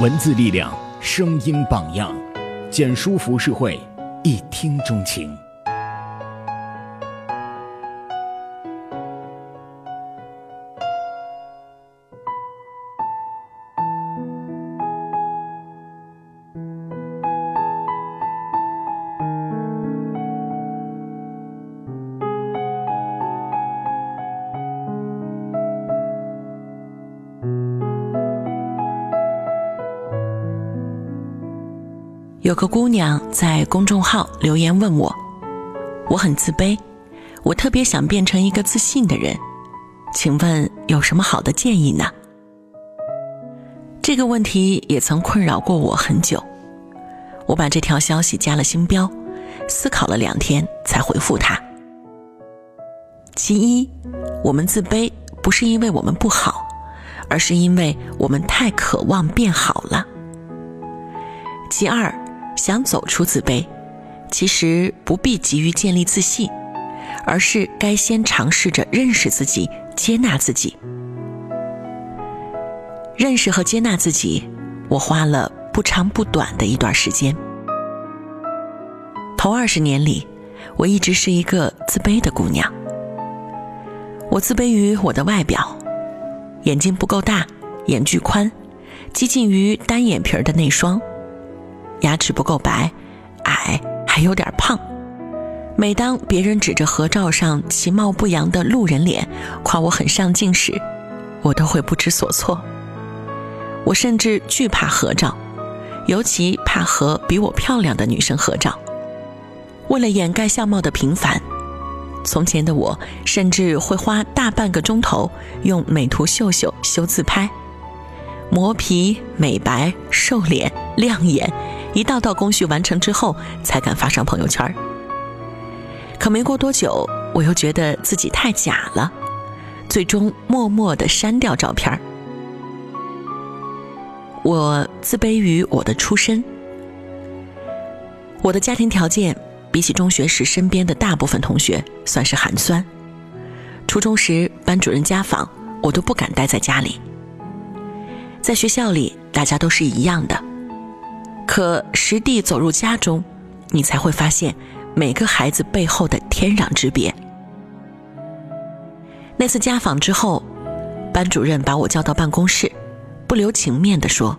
[0.00, 2.12] 文字力量，声音榜样，
[2.68, 3.78] 简书服饰会，
[4.24, 5.38] 一听钟情。
[32.64, 35.14] 个姑娘在公众号留言问我
[36.08, 36.78] ：“我很自卑，
[37.42, 39.36] 我特别想变成一个自信的人，
[40.14, 42.06] 请问有什么好的建议呢？”
[44.00, 46.42] 这个问题也曾困扰过我很久。
[47.44, 49.10] 我把这条消息加了星标，
[49.68, 51.62] 思考了两天才回复她。
[53.34, 53.90] 其一，
[54.42, 55.12] 我们自卑
[55.42, 56.66] 不是因为我们不好，
[57.28, 60.06] 而是因为我们太渴望变好了。
[61.68, 62.23] 其二。
[62.56, 63.64] 想走出自卑，
[64.30, 66.48] 其实不必急于建立自信，
[67.24, 70.76] 而是该先尝试着认识自己、接纳自己。
[73.16, 74.48] 认识和接纳自己，
[74.88, 77.34] 我花了不长不短的一段时间。
[79.36, 80.26] 头二十年里，
[80.76, 82.72] 我一直是一个自卑的姑娘。
[84.30, 85.76] 我自卑于我的外表，
[86.62, 87.46] 眼睛不够大，
[87.86, 88.50] 眼距宽，
[89.12, 91.00] 接近于单眼皮的那双。
[92.00, 92.90] 牙齿不够白，
[93.44, 94.78] 矮，还有点胖。
[95.76, 99.28] 每当别人指着合照上其貌不扬的路人脸
[99.64, 100.80] 夸我很上镜时，
[101.42, 102.60] 我都会不知所措。
[103.84, 105.36] 我甚至惧怕合照，
[106.06, 108.78] 尤其怕和比我漂亮的女生合照。
[109.88, 111.42] 为了掩盖相貌的平凡，
[112.24, 115.30] 从前的我甚至会花大半个钟头
[115.64, 117.50] 用美图秀秀修自拍，
[118.48, 121.52] 磨皮、美白、瘦脸、亮眼。
[121.94, 124.74] 一道道工序完成之后，才敢发上朋友圈
[126.18, 129.10] 可没过多久，我又觉得自己太假了，
[129.88, 131.98] 最终默默的删掉照片
[134.42, 136.42] 我自卑于我的出身，
[138.42, 139.34] 我的家庭条件
[139.70, 142.84] 比起中学时身边的大部分同学算是寒酸。
[143.86, 145.48] 初中时班主任家访，
[145.82, 147.00] 我都不敢待在家里。
[148.42, 150.42] 在学校里，大家都是一样的。
[151.46, 153.22] 可实地走入家中，
[153.70, 154.54] 你才会发现
[154.94, 157.14] 每个孩子背后的天壤之别。
[159.36, 160.42] 那次家访之后，
[161.12, 162.70] 班主任把我叫到办公室，
[163.26, 164.38] 不留情面地说：“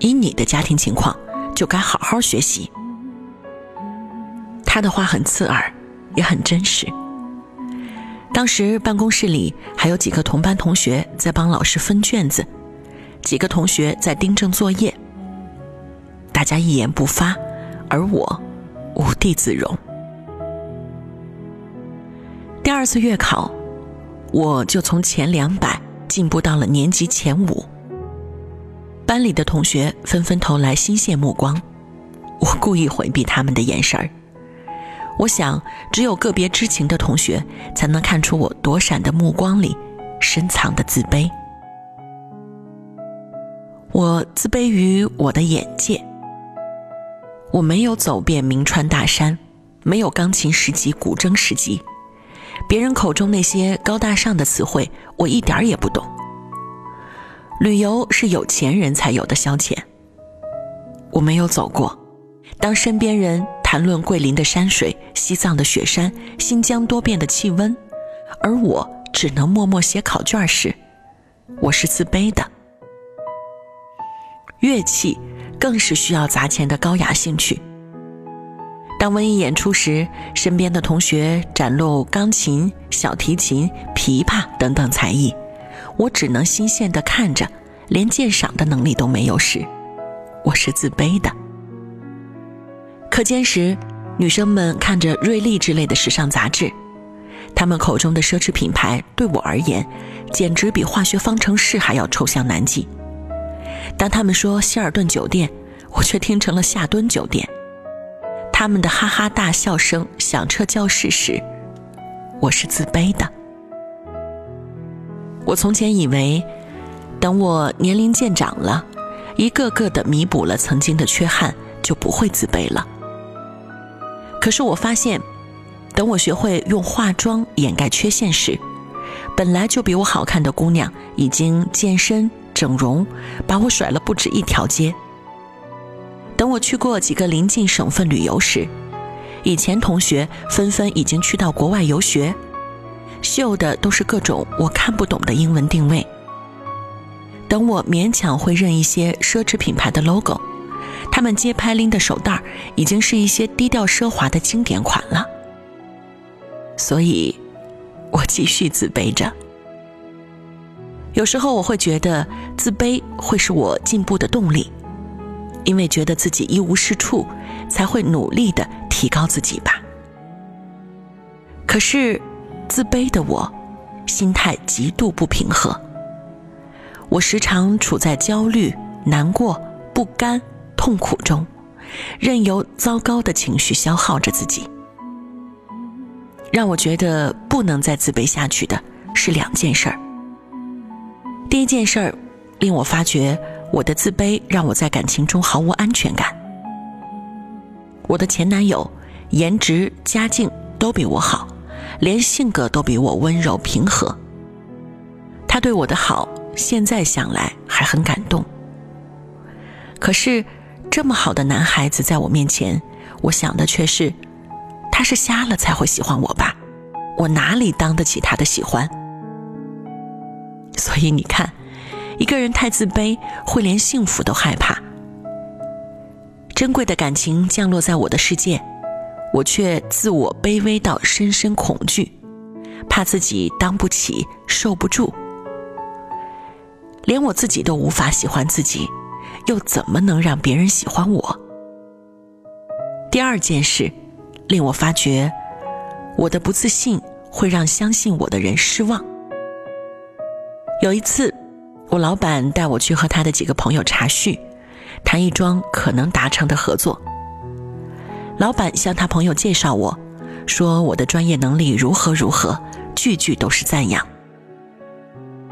[0.00, 1.14] 以你的家庭情况，
[1.54, 2.70] 就该好好学习。”
[4.64, 5.72] 他的话很刺耳，
[6.16, 6.86] 也很真实。
[8.32, 12.44] 当时办公室里还有几个同班同学在帮老师分卷子，
[13.22, 14.92] 几个同学在订正作业。
[16.34, 17.36] 大家一言不发，
[17.88, 18.42] 而我
[18.96, 19.78] 无地自容。
[22.64, 23.48] 第二次月考，
[24.32, 27.64] 我就从前两百进步到了年级前五。
[29.06, 31.54] 班里的同学纷纷投来欣羡目光，
[32.40, 34.10] 我故意回避他们的眼神儿。
[35.20, 35.62] 我想，
[35.92, 37.40] 只有个别知情的同学
[37.76, 39.76] 才能看出我躲闪的目光里
[40.20, 41.30] 深藏的自卑。
[43.92, 46.04] 我自卑于我的眼界。
[47.54, 49.38] 我没有走遍名川大山，
[49.84, 51.80] 没有钢琴十级、古筝十级，
[52.68, 56.04] 别人口中那些高大上的词汇，我一点也不懂。
[57.60, 59.78] 旅游是有钱人才有的消遣，
[61.12, 61.96] 我没有走过。
[62.58, 67.76] 当身边人谈论桂林的山水、西藏的雪山、新疆多变的气温，
[68.40, 70.74] 而我只能默默写考卷时，
[71.60, 72.44] 我是自卑的。
[74.58, 75.16] 乐器。
[75.64, 77.58] 更是需要砸钱的高雅兴趣。
[79.00, 83.66] 当文艺演出时，身边的同学展露钢琴、小提琴、
[83.96, 85.34] 琵琶等等才艺，
[85.96, 87.48] 我只能心羡的看着，
[87.88, 89.64] 连鉴赏的能力都没有时，
[90.44, 91.32] 我是自卑的。
[93.10, 93.74] 课间时，
[94.18, 96.70] 女生们看着瑞丽之类的时尚杂志，
[97.56, 99.86] 她们口中的奢侈品牌对我而言，
[100.30, 102.86] 简直比化学方程式还要抽象难记。
[103.96, 105.50] 当他们说希尔顿酒店，
[105.92, 107.48] 我却听成了夏敦酒店。
[108.52, 111.42] 他们的哈哈大笑声响彻教室时，
[112.40, 113.28] 我是自卑的。
[115.44, 116.42] 我从前以为，
[117.20, 118.84] 等我年龄渐长了，
[119.36, 122.86] 一个个的弥补了曾经的缺憾，就不会自卑了。
[124.40, 125.20] 可是我发现，
[125.94, 128.58] 等我学会用化妆掩盖缺陷时，
[129.36, 132.30] 本来就比我好看的姑娘已经健身。
[132.54, 133.06] 整容，
[133.46, 134.94] 把我甩了不止一条街。
[136.36, 138.66] 等我去过几个邻近省份旅游时，
[139.42, 142.34] 以前同学纷纷已经去到国外游学，
[143.20, 146.06] 秀的都是各种我看不懂的英文定位。
[147.48, 150.40] 等我勉强会认一些奢侈品牌的 logo，
[151.12, 152.42] 他们街拍拎的手袋
[152.74, 155.24] 已经是一些低调奢华的经典款了。
[156.76, 157.38] 所以，
[158.10, 159.32] 我继续自卑着。
[161.14, 162.26] 有时候我会觉得
[162.56, 164.70] 自卑会是我进步的动力，
[165.64, 167.26] 因为觉得自己一无是处，
[167.68, 169.80] 才会努力的提高自己吧。
[171.66, 172.20] 可是，
[172.68, 173.50] 自卑的我，
[174.06, 175.80] 心态极度不平和。
[177.08, 178.74] 我时常处在焦虑、
[179.04, 179.60] 难过、
[179.94, 180.40] 不甘、
[180.76, 181.46] 痛苦中，
[182.18, 184.68] 任由糟糕的情绪消耗着自己。
[186.52, 188.80] 让我觉得不能再自卑下去的
[189.14, 189.98] 是两件事儿。
[191.54, 192.12] 第一件事儿，
[192.58, 193.38] 令我发觉
[193.72, 196.36] 我的自卑让我在感情中毫无安全感。
[198.08, 198.90] 我的前男友
[199.30, 201.46] 颜值、家境都比我好，
[202.00, 204.18] 连性格都比我温柔平和。
[205.46, 208.44] 他对我的好，现在想来还很感动。
[210.00, 210.44] 可是，
[210.90, 212.82] 这么好的男孩子在我面前，
[213.22, 214.12] 我想的却是，
[214.90, 216.56] 他是瞎了才会喜欢我吧？
[217.16, 218.90] 我哪里当得起他的喜欢？
[220.94, 221.52] 所以你看，
[222.18, 224.80] 一个人太自卑，会连幸福都害怕。
[226.54, 228.62] 珍贵的感情降落在我的世界，
[229.32, 232.12] 我却自我卑微到深深恐惧，
[232.88, 235.12] 怕自己当不起，受不住。
[237.02, 238.88] 连我自己都无法喜欢自己，
[239.48, 241.40] 又怎么能让别人喜欢我？
[243.10, 243.90] 第二件事，
[244.46, 245.32] 令我发觉，
[246.16, 247.00] 我的不自信
[247.32, 249.04] 会让相信我的人失望。
[250.82, 251.32] 有一次，
[251.88, 254.38] 我老板带我去和他的几个朋友茶叙，
[255.04, 257.00] 谈一桩可能达成的合作。
[258.38, 259.96] 老板向他朋友介绍我，
[260.46, 262.60] 说我的专业能力如何如何，
[262.94, 264.04] 句句都是赞扬。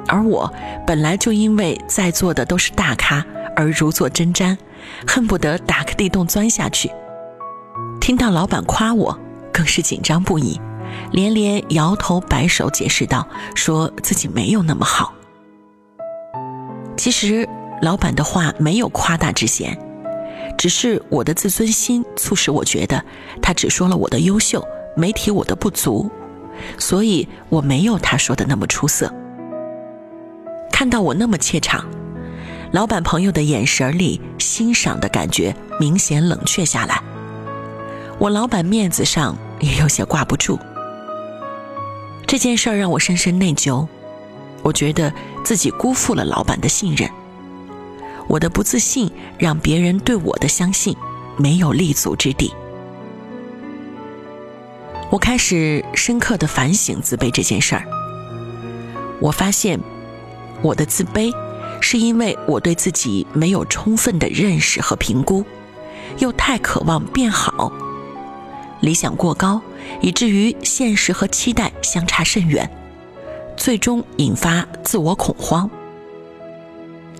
[0.09, 0.53] 而我
[0.85, 4.59] 本来就因为在座的都是大咖而如坐针毡，
[5.07, 6.91] 恨不得打个地洞钻下去。
[8.01, 9.17] 听到老板夸我，
[9.53, 10.61] 更是紧张不已。
[11.11, 15.13] 连连摇头摆手，解释道：“说自己没有那么好。
[16.97, 17.49] 其实
[17.81, 19.77] 老板的话没有夸大之嫌，
[20.57, 23.05] 只是我的自尊心促使我觉得
[23.41, 26.11] 他只说了我的优秀，没提我的不足，
[26.79, 29.13] 所以我没有他说的那么出色。
[30.71, 31.85] 看到我那么怯场，
[32.73, 37.03] 老板朋友的眼神里欣赏的感觉明显冷却下来，
[38.19, 40.59] 我老板面子上也有些挂不住。”
[42.33, 43.87] 这件事儿让我深深内疚，
[44.63, 45.13] 我觉得
[45.45, 47.11] 自己辜负了老板的信任，
[48.27, 50.97] 我的不自信让别人对我的相信
[51.37, 52.51] 没有立足之地。
[55.11, 57.85] 我开始深刻的反省自卑这件事儿。
[59.21, 59.79] 我发现，
[60.63, 61.31] 我的自卑
[61.83, 65.45] 是因为我对自己没有充分的认识和评估，
[66.17, 67.71] 又太渴望变好。
[68.81, 69.61] 理想过高，
[70.01, 72.69] 以至于现实和期待相差甚远，
[73.57, 75.71] 最终引发自我恐慌。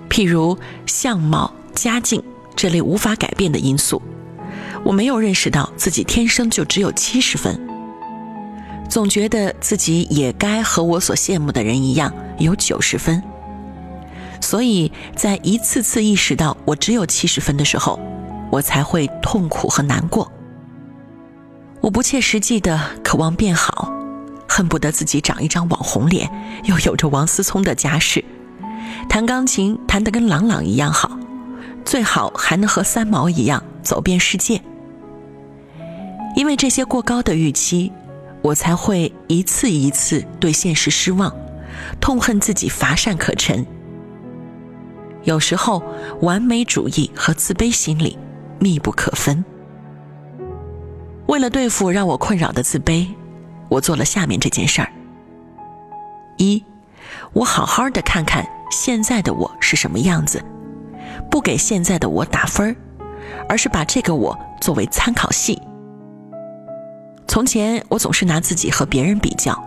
[0.09, 2.23] 譬如相貌、家境
[2.55, 4.03] 这类无法改变的因素，
[4.85, 7.59] 我没有认识到自己天生就只有七十分，
[8.89, 13.23] 总觉得自己也该和我所羡慕的人一样有九十分。
[14.41, 17.99] 所以在一次次意识到我只有七十分的时候，
[18.51, 20.31] 我才会痛苦和难过。
[21.83, 23.93] 我不切实际的渴望变好，
[24.49, 26.31] 恨不得自己长一张网红脸，
[26.63, 28.25] 又有着王思聪的家世，
[29.09, 31.19] 弹钢琴弹得跟朗朗一样好，
[31.85, 34.63] 最好还能和三毛一样走遍世界。
[36.37, 37.91] 因为这些过高的预期，
[38.43, 41.35] 我才会一次一次对现实失望，
[42.01, 43.67] 痛恨自己乏善可陈。
[45.25, 45.83] 有时候，
[46.21, 48.17] 完美主义和自卑心理
[48.61, 49.45] 密不可分。
[51.27, 53.07] 为了对付让我困扰的自卑，
[53.69, 54.93] 我做了下面这件事儿：
[56.37, 56.63] 一，
[57.33, 60.45] 我好好的看看现在的我是什么样子，
[61.31, 62.77] 不给现在的我打分儿，
[63.49, 65.61] 而是把这个我作为参考系。
[67.27, 69.59] 从前我总是拿自己和别人比较，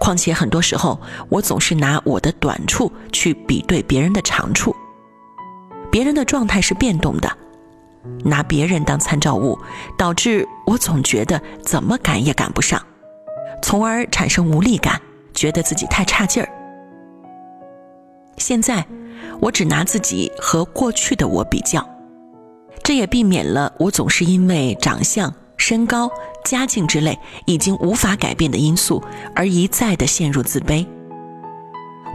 [0.00, 0.98] 况且很多时候
[1.28, 4.74] 我总是拿我的短处去比对别人的长处。
[5.92, 7.30] 别人的状态是变动的。
[8.24, 9.58] 拿别人当参照物，
[9.96, 12.80] 导致我总觉得怎么赶也赶不上，
[13.62, 15.00] 从而产生无力感，
[15.34, 16.48] 觉得自己太差劲儿。
[18.38, 18.84] 现在，
[19.40, 21.86] 我只拿自己和过去的我比较，
[22.82, 26.10] 这也避免了我总是因为长相、身高、
[26.44, 27.16] 家境之类
[27.46, 29.02] 已经无法改变的因素
[29.34, 30.84] 而一再的陷入自卑。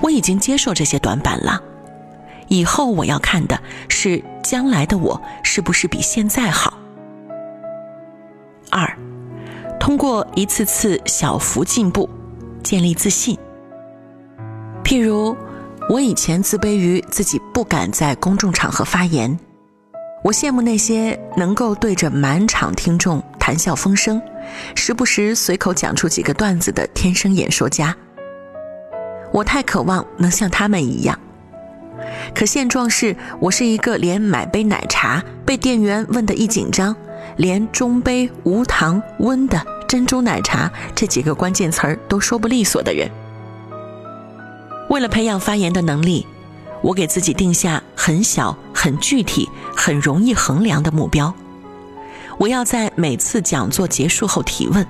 [0.01, 1.62] 我已经接受这些短板了，
[2.48, 6.77] 以后我要看的是将来的我是不是比现在好。
[8.70, 8.98] 二，
[9.80, 12.10] 通过一次次小幅进步，
[12.63, 13.38] 建立自信。
[14.84, 15.36] 譬如，
[15.89, 19.38] 我以前自卑于自己不敢在公众场合发言，
[20.24, 24.22] 我羡慕那些能够对着满场听众谈笑风生，
[24.75, 27.96] 时不时随口讲出几个段子的天生演说家。
[29.34, 31.18] 我太渴望能像他们一样，
[32.34, 36.96] 可现状是我是一个连买杯奶茶被店员问得一紧张，
[37.38, 43.10] 连中杯无糖温的珍珠奶茶这几个关键词儿都说不利索的人。
[44.90, 46.26] 为了培养发言的能力，
[46.82, 51.34] 我给自己定下很小、很具体、很容易衡量的目标。
[52.38, 54.86] 我要在每次讲座结束后提问。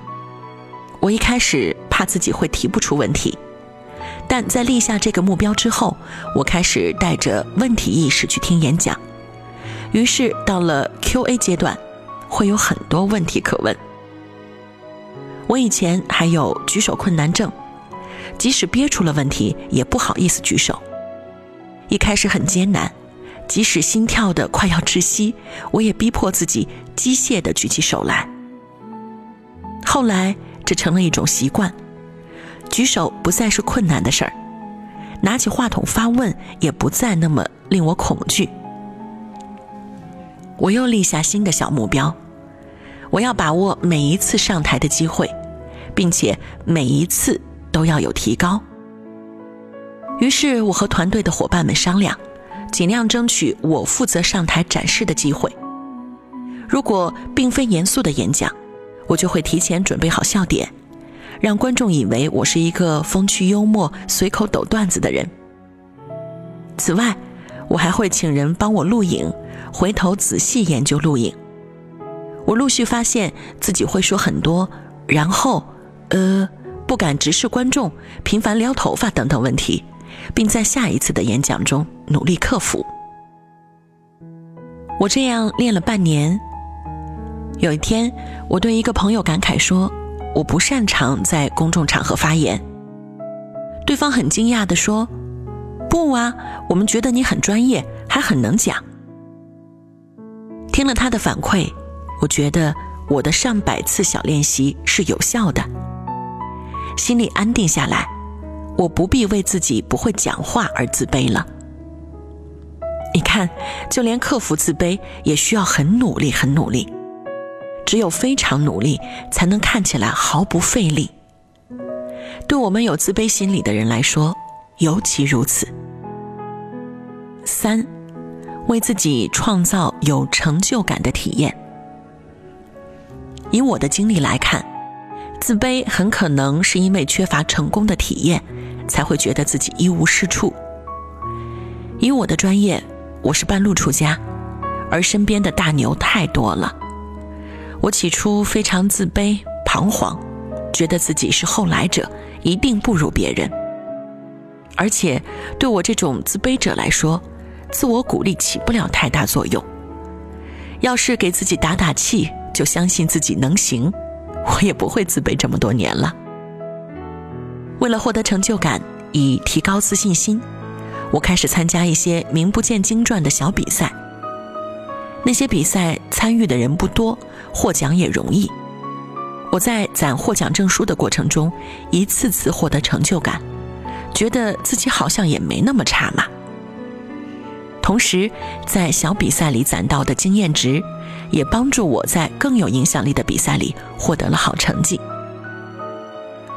[1.00, 3.36] 我一开始怕自己会提不出问题。
[4.28, 5.96] 但在立下这个目标之后，
[6.34, 8.96] 我开始带着问题意识去听演讲，
[9.92, 11.76] 于是到了 Q&A 阶段，
[12.28, 13.74] 会有很多问题可问。
[15.46, 17.50] 我以前还有举手困难症，
[18.36, 20.78] 即使憋出了问题，也不好意思举手。
[21.88, 22.92] 一开始很艰难，
[23.48, 25.34] 即使心跳的快要窒息，
[25.70, 28.28] 我也逼迫自己机械的举起手来。
[29.86, 31.72] 后来，这成了一种习惯。
[32.70, 34.32] 举手不再是困难的事儿，
[35.20, 38.48] 拿起话筒发问也不再那么令我恐惧。
[40.56, 42.14] 我又立下新的小目标，
[43.10, 45.28] 我要把握每一次上台的机会，
[45.94, 48.60] 并且每一次都要有提高。
[50.20, 52.18] 于是我和团队的伙伴们商量，
[52.72, 55.50] 尽量争取我负责上台展示的机会。
[56.68, 58.52] 如果并非严肃的演讲，
[59.06, 60.68] 我就会提前准备好笑点。
[61.40, 65.28] 让观众以为我是一个风趣幽默、随口抖段子的人。
[66.76, 67.16] 此外，
[67.68, 69.32] 我还会请人帮我录影，
[69.72, 71.34] 回头仔细研究录影。
[72.44, 74.68] 我陆续发现自己会说很多，
[75.06, 75.64] 然后，
[76.08, 76.48] 呃，
[76.86, 77.92] 不敢直视观众，
[78.24, 79.84] 频繁撩头发等等问题，
[80.34, 82.84] 并在下一次的演讲中努力克服。
[84.98, 86.38] 我这样练了半年。
[87.58, 88.12] 有一天，
[88.48, 89.92] 我对一个朋友感慨说。
[90.34, 92.62] 我不擅长在公众场合发言。
[93.86, 95.08] 对方很惊讶地说
[95.88, 96.34] ：“不啊，
[96.68, 98.76] 我们觉得你很专业，还很能讲。”
[100.72, 101.66] 听了他的反馈，
[102.20, 102.74] 我觉得
[103.08, 105.64] 我的上百次小练习是有效的，
[106.96, 108.06] 心里安定下来，
[108.76, 111.46] 我不必为自己不会讲话而自卑了。
[113.14, 113.48] 你看，
[113.90, 116.92] 就连克服自卑也需要很努力，很努力。
[117.88, 119.00] 只有非常努力，
[119.32, 121.10] 才能看起来毫不费力。
[122.46, 124.36] 对我们有自卑心理的人来说，
[124.76, 125.66] 尤其如此。
[127.46, 127.82] 三，
[128.66, 131.56] 为自己创造有成就感的体验。
[133.50, 134.62] 以我的经历来看，
[135.40, 138.42] 自卑很可能是因为缺乏成功的体验，
[138.86, 140.52] 才会觉得自己一无是处。
[141.98, 142.84] 以我的专业，
[143.22, 144.20] 我是半路出家，
[144.90, 146.70] 而身边的大牛太多了。
[147.80, 150.18] 我起初非常自卑、彷徨，
[150.72, 152.10] 觉得自己是后来者，
[152.42, 153.50] 一定不如别人。
[154.76, 155.22] 而且，
[155.58, 157.20] 对我这种自卑者来说，
[157.70, 159.64] 自我鼓励起不了太大作用。
[160.80, 163.92] 要是给自己打打气，就相信自己能行，
[164.46, 166.14] 我也不会自卑这么多年了。
[167.80, 168.80] 为了获得成就感，
[169.12, 170.40] 以提高自信心，
[171.12, 173.92] 我开始参加一些名不见经传的小比赛。
[175.24, 177.18] 那些比赛参与的人不多，
[177.52, 178.50] 获奖也容易。
[179.50, 181.50] 我在攒获奖证书的过程中，
[181.90, 183.40] 一次次获得成就感，
[184.14, 186.24] 觉得自己好像也没那么差嘛。
[187.82, 188.30] 同时，
[188.66, 190.82] 在小比赛里攒到的经验值，
[191.30, 195.00] 也帮助我在更有影响力的比赛里获得了好成绩。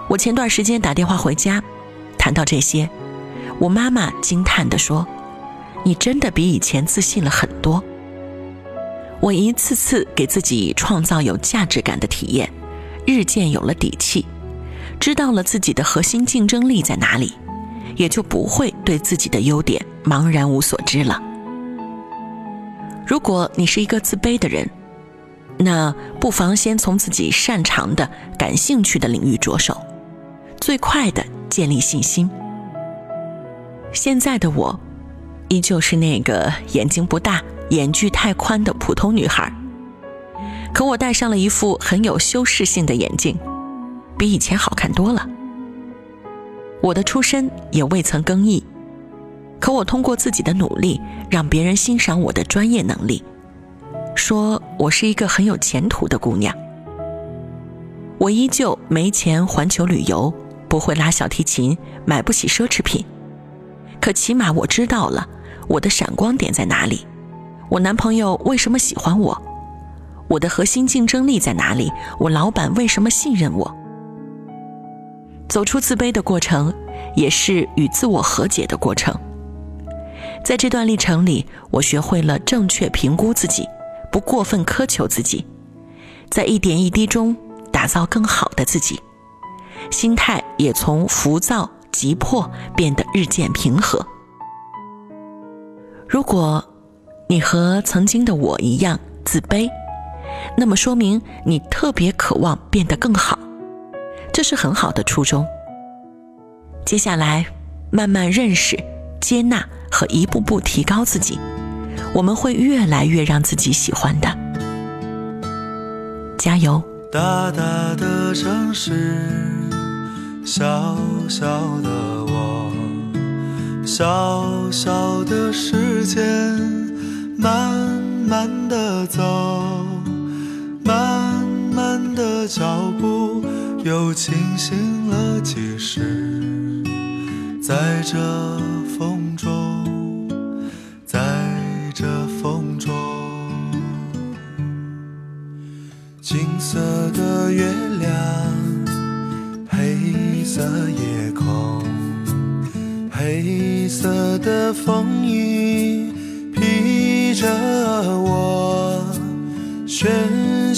[0.10, 1.64] 我前段时间打电话回家，
[2.18, 2.90] 谈到这些，
[3.60, 5.08] 我妈妈惊叹地说
[5.86, 7.82] ：“你真的比以前自信了很多。”
[9.22, 12.52] 我一次次给自己创造有价值感的体验，
[13.06, 14.26] 日渐有了底气，
[15.00, 17.34] 知道了自己的核心竞争力在哪里，
[17.96, 21.22] 也就不会对自己的优点茫然无所知了。
[23.06, 24.68] 如果你是一个自卑的人，
[25.60, 28.10] 那不妨先从自己擅长的、
[28.40, 29.80] 感兴趣的领域着手，
[30.60, 32.28] 最快的建立信心。
[33.94, 34.80] 现在的我，
[35.50, 39.52] 依旧是那个眼睛不大、眼距太宽的普通女孩。
[40.74, 43.38] 可我戴上了一副很有修饰性的眼镜，
[44.18, 45.28] 比以前好看多了。
[46.82, 48.64] 我的出身也未曾更易，
[49.60, 51.00] 可我通过自己的努力，
[51.30, 53.24] 让别人欣赏我的专业能力，
[54.16, 56.56] 说我是一个很有前途的姑娘。
[58.18, 60.34] 我依旧没钱环球旅游，
[60.68, 63.06] 不会拉小提琴，买不起奢侈品，
[64.00, 65.28] 可起码我知道了
[65.68, 67.06] 我的闪光点在哪里，
[67.72, 69.42] 我男朋友为什么喜欢我。
[70.28, 71.90] 我的核心竞争力在哪里？
[72.20, 73.74] 我老板为什么信任我？
[75.48, 76.74] 走出自卑的过程，
[77.16, 79.18] 也是与自我和解的过程。
[80.44, 83.66] 在这段历程里，我学会了正确评估自己，
[84.12, 85.46] 不过分苛求自己，
[86.30, 87.34] 在一点一滴中
[87.72, 89.00] 打造更好的自己，
[89.90, 94.06] 心态也从浮躁急迫变得日渐平和。
[96.10, 96.62] 如果
[97.32, 99.70] 你和曾经的我一样自卑，
[100.58, 103.40] 那么说明你特别渴望变得更好，
[104.34, 105.48] 这是很好的初衷。
[106.86, 107.46] 接下来，
[107.90, 108.78] 慢慢认识、
[109.22, 111.40] 接纳和一步步提高自己，
[112.14, 114.28] 我们会越来越让自己喜欢的。
[116.38, 116.84] 加油！
[117.14, 118.92] 大大的城市，
[120.46, 120.98] 小
[121.30, 121.46] 小
[121.80, 122.74] 的我，
[123.86, 126.91] 小小的时间，
[127.42, 127.74] 慢
[128.28, 129.20] 慢的走。
[130.86, 131.44] 慢
[131.74, 133.44] 慢的脚步
[133.84, 136.84] 又清醒了几时，
[137.64, 138.18] 在这
[138.96, 140.30] 风中，
[141.04, 141.20] 在
[141.96, 142.06] 这
[142.42, 142.92] 风中，
[146.22, 146.80] 金色
[147.12, 147.66] 的月
[148.00, 148.12] 亮，
[149.68, 151.84] 黑色夜空，
[153.10, 155.71] 黑色的风衣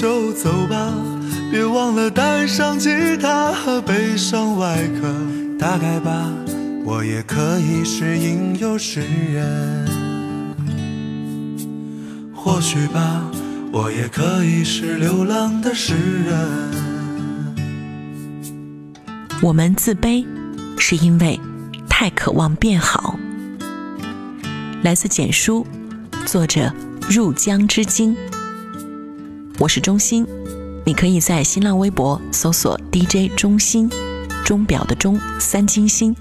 [0.00, 0.94] 就走吧，
[1.50, 5.14] 别忘了带上吉他和悲伤外壳。
[5.58, 6.26] 大概吧，
[6.86, 9.86] 我也可以是吟游诗人。
[12.34, 13.30] 或许吧，
[13.70, 15.92] 我也可以是流浪的诗
[16.24, 16.34] 人。
[19.42, 20.26] 我们自卑，
[20.78, 21.38] 是因为
[21.90, 23.20] 太渴望变好。
[24.82, 25.66] 来自简书，
[26.24, 26.72] 作者
[27.10, 28.16] 入江之鲸。
[29.60, 30.26] 我是钟欣，
[30.86, 33.90] 你可以在新浪微博搜索 DJ 钟心，
[34.42, 36.16] 钟表的钟，三金星，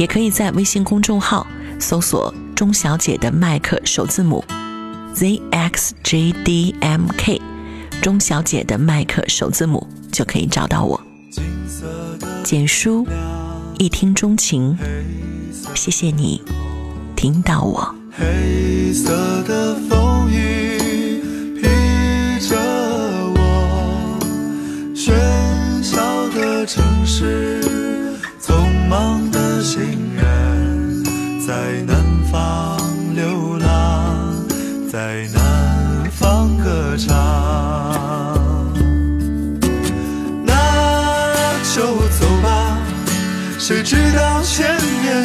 [0.00, 1.46] 也可以在微信公众号
[1.78, 4.44] 搜索钟小姐的麦克首字母
[5.14, 7.40] ZXJDMK，
[8.02, 11.00] 钟小姐的麦克首字母就可以找到我。
[12.42, 13.06] 简书，
[13.78, 14.76] 一听钟情，
[15.76, 16.42] 谢谢你
[17.14, 17.94] 听到我。
[18.10, 19.12] 黑色
[19.44, 19.99] 的风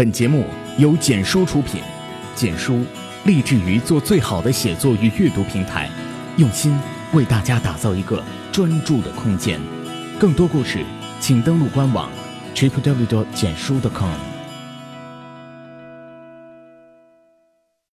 [0.00, 0.46] 本节目
[0.78, 1.78] 由简书出品，
[2.34, 2.82] 简书
[3.24, 5.90] 立志于做最好的写作与阅读平台，
[6.38, 6.74] 用心
[7.12, 9.60] 为大家打造一个专注的空间。
[10.18, 10.86] 更多故事，
[11.20, 12.08] 请登录官网
[12.54, 13.26] triplew.
[13.34, 14.29] 简书 .com。